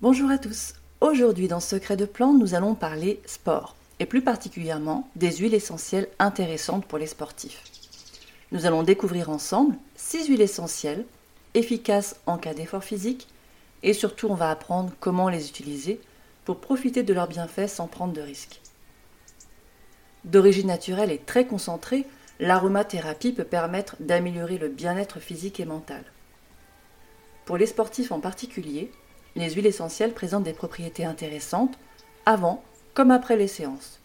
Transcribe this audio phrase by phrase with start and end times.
[0.00, 0.74] Bonjour à tous.
[1.00, 6.06] Aujourd'hui dans Secret de plantes, nous allons parler sport et plus particulièrement des huiles essentielles
[6.20, 7.64] intéressantes pour les sportifs.
[8.52, 11.04] Nous allons découvrir ensemble six huiles essentielles
[11.54, 13.26] efficaces en cas d'effort physique
[13.82, 16.00] et surtout on va apprendre comment les utiliser
[16.44, 18.60] pour profiter de leurs bienfaits sans prendre de risques.
[20.22, 22.06] D'origine naturelle et très concentrée,
[22.38, 26.04] l'aromathérapie peut permettre d'améliorer le bien-être physique et mental.
[27.46, 28.92] Pour les sportifs en particulier,
[29.38, 31.78] les huiles essentielles présentent des propriétés intéressantes
[32.26, 32.62] avant
[32.94, 34.00] comme après les séances.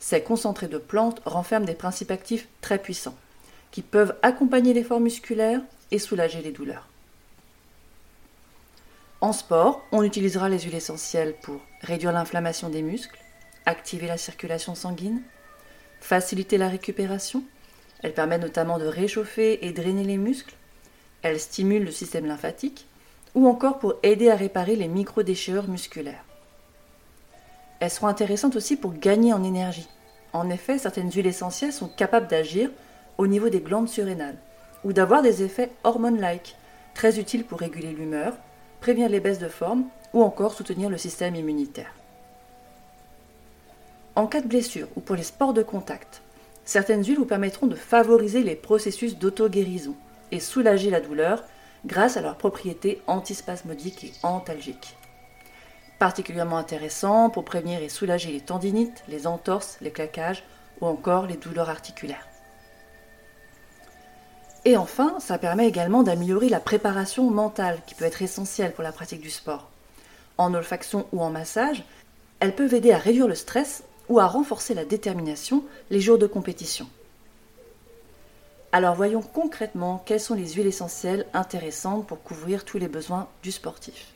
[0.00, 3.16] Ces concentrés de plantes renferment des principes actifs très puissants
[3.70, 5.60] qui peuvent accompagner l'effort musculaire
[5.90, 6.88] et soulager les douleurs.
[9.20, 13.18] En sport, on utilisera les huiles essentielles pour réduire l'inflammation des muscles,
[13.66, 15.22] activer la circulation sanguine,
[16.00, 17.42] faciliter la récupération.
[18.02, 20.54] Elles permettent notamment de réchauffer et drainer les muscles.
[21.22, 22.86] Elles stimulent le système lymphatique
[23.34, 26.24] ou encore pour aider à réparer les micro-déchirures musculaires.
[27.80, 29.88] Elles seront intéressantes aussi pour gagner en énergie.
[30.32, 32.70] En effet, certaines huiles essentielles sont capables d'agir
[33.18, 34.38] au niveau des glandes surrénales
[34.84, 36.56] ou d'avoir des effets hormones-like,
[36.94, 38.34] très utiles pour réguler l'humeur,
[38.80, 41.92] prévenir les baisses de forme ou encore soutenir le système immunitaire.
[44.16, 46.22] En cas de blessure ou pour les sports de contact,
[46.64, 49.94] certaines huiles vous permettront de favoriser les processus d'auto-guérison
[50.30, 51.44] et soulager la douleur
[51.86, 54.96] grâce à leurs propriétés antispasmodiques et antalgiques.
[55.98, 60.44] Particulièrement intéressant pour prévenir et soulager les tendinites, les entorses, les claquages
[60.80, 62.28] ou encore les douleurs articulaires.
[64.64, 68.92] Et enfin, ça permet également d'améliorer la préparation mentale qui peut être essentielle pour la
[68.92, 69.70] pratique du sport.
[70.38, 71.84] En olfaction ou en massage,
[72.40, 76.26] elles peuvent aider à réduire le stress ou à renforcer la détermination les jours de
[76.26, 76.88] compétition.
[78.74, 83.52] Alors voyons concrètement quelles sont les huiles essentielles intéressantes pour couvrir tous les besoins du
[83.52, 84.08] sportif.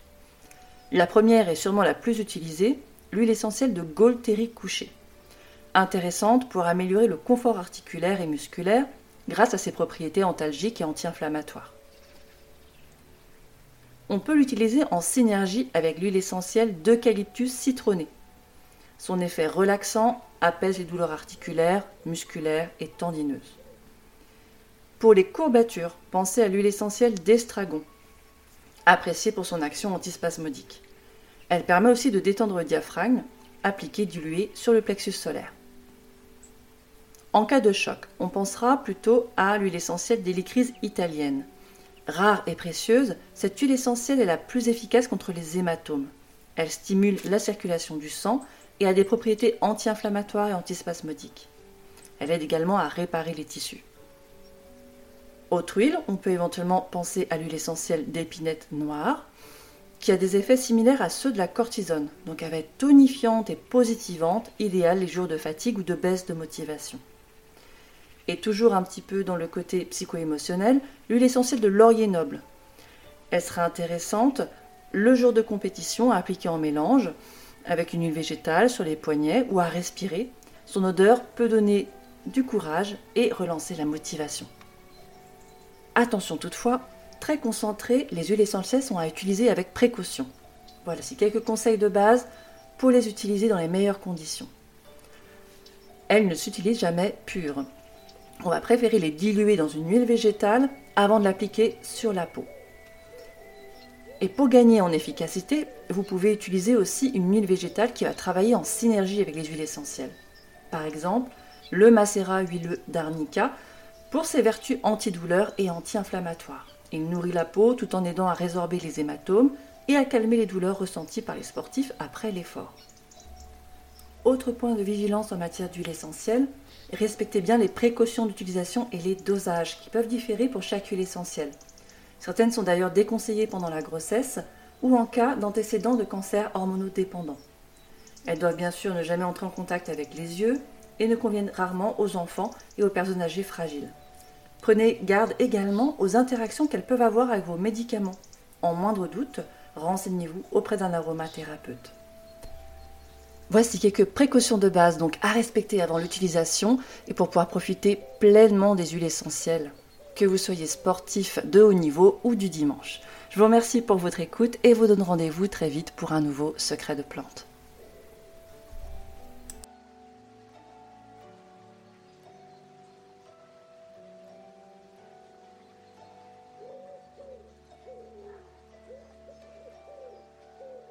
[0.90, 2.80] La première est sûrement la plus utilisée,
[3.12, 4.90] l'huile essentielle de Golteri couché.
[5.74, 8.84] Intéressante pour améliorer le confort articulaire et musculaire
[9.28, 11.72] grâce à ses propriétés antalgiques et anti-inflammatoires.
[14.08, 18.08] On peut l'utiliser en synergie avec l'huile essentielle d'eucalyptus citronné.
[18.98, 23.54] Son effet relaxant apaise les douleurs articulaires, musculaires et tendineuses.
[24.98, 27.84] Pour les courbatures, pensez à l'huile essentielle d'estragon,
[28.84, 30.82] appréciée pour son action antispasmodique.
[31.48, 33.22] Elle permet aussi de détendre le diaphragme,
[33.62, 35.52] appliqué dilué sur le plexus solaire.
[37.32, 41.44] En cas de choc, on pensera plutôt à l'huile essentielle d'hélicryse italienne.
[42.08, 46.08] Rare et précieuse, cette huile essentielle est la plus efficace contre les hématomes.
[46.56, 48.44] Elle stimule la circulation du sang
[48.80, 51.48] et a des propriétés anti-inflammatoires et antispasmodiques.
[52.18, 53.84] Elle aide également à réparer les tissus.
[55.50, 59.26] Autre huile, on peut éventuellement penser à l'huile essentielle d'épinette noire,
[59.98, 63.56] qui a des effets similaires à ceux de la cortisone, donc elle va tonifiante et
[63.56, 66.98] positivante, idéale les jours de fatigue ou de baisse de motivation.
[68.28, 72.42] Et toujours un petit peu dans le côté psycho-émotionnel, l'huile essentielle de laurier noble.
[73.30, 74.42] Elle sera intéressante
[74.92, 77.10] le jour de compétition à appliquer en mélange
[77.64, 80.30] avec une huile végétale sur les poignets ou à respirer.
[80.66, 81.88] Son odeur peut donner
[82.26, 84.46] du courage et relancer la motivation.
[85.98, 86.80] Attention toutefois,
[87.18, 90.28] très concentrées, les huiles essentielles sont à utiliser avec précaution.
[90.84, 92.28] Voilà, c'est quelques conseils de base
[92.78, 94.46] pour les utiliser dans les meilleures conditions.
[96.06, 97.64] Elles ne s'utilisent jamais pures.
[98.44, 102.44] On va préférer les diluer dans une huile végétale avant de l'appliquer sur la peau.
[104.20, 108.54] Et pour gagner en efficacité, vous pouvez utiliser aussi une huile végétale qui va travailler
[108.54, 110.14] en synergie avec les huiles essentielles.
[110.70, 111.32] Par exemple,
[111.72, 113.50] le macérat huileux d'arnica
[114.10, 116.66] pour ses vertus antidouleurs et anti-inflammatoires.
[116.92, 119.50] Il nourrit la peau tout en aidant à résorber les hématomes
[119.88, 122.74] et à calmer les douleurs ressenties par les sportifs après l'effort.
[124.24, 126.48] Autre point de vigilance en matière d'huile essentielle,
[126.92, 131.50] respectez bien les précautions d'utilisation et les dosages qui peuvent différer pour chaque huile essentielle.
[132.18, 134.40] Certaines sont d'ailleurs déconseillées pendant la grossesse
[134.82, 137.38] ou en cas d'antécédent de cancer hormonodépendant.
[138.26, 140.60] Elles doivent bien sûr ne jamais entrer en contact avec les yeux,
[141.00, 143.88] et ne conviennent rarement aux enfants et aux personnes âgées fragiles.
[144.60, 148.18] Prenez garde également aux interactions qu'elles peuvent avoir avec vos médicaments.
[148.62, 149.40] En moindre doute,
[149.76, 151.92] renseignez-vous auprès d'un aromathérapeute.
[153.50, 158.74] Voici quelques précautions de base donc à respecter avant l'utilisation et pour pouvoir profiter pleinement
[158.74, 159.72] des huiles essentielles,
[160.14, 163.00] que vous soyez sportif de haut niveau ou du dimanche.
[163.30, 166.54] Je vous remercie pour votre écoute et vous donne rendez-vous très vite pour un nouveau
[166.58, 167.47] secret de plantes.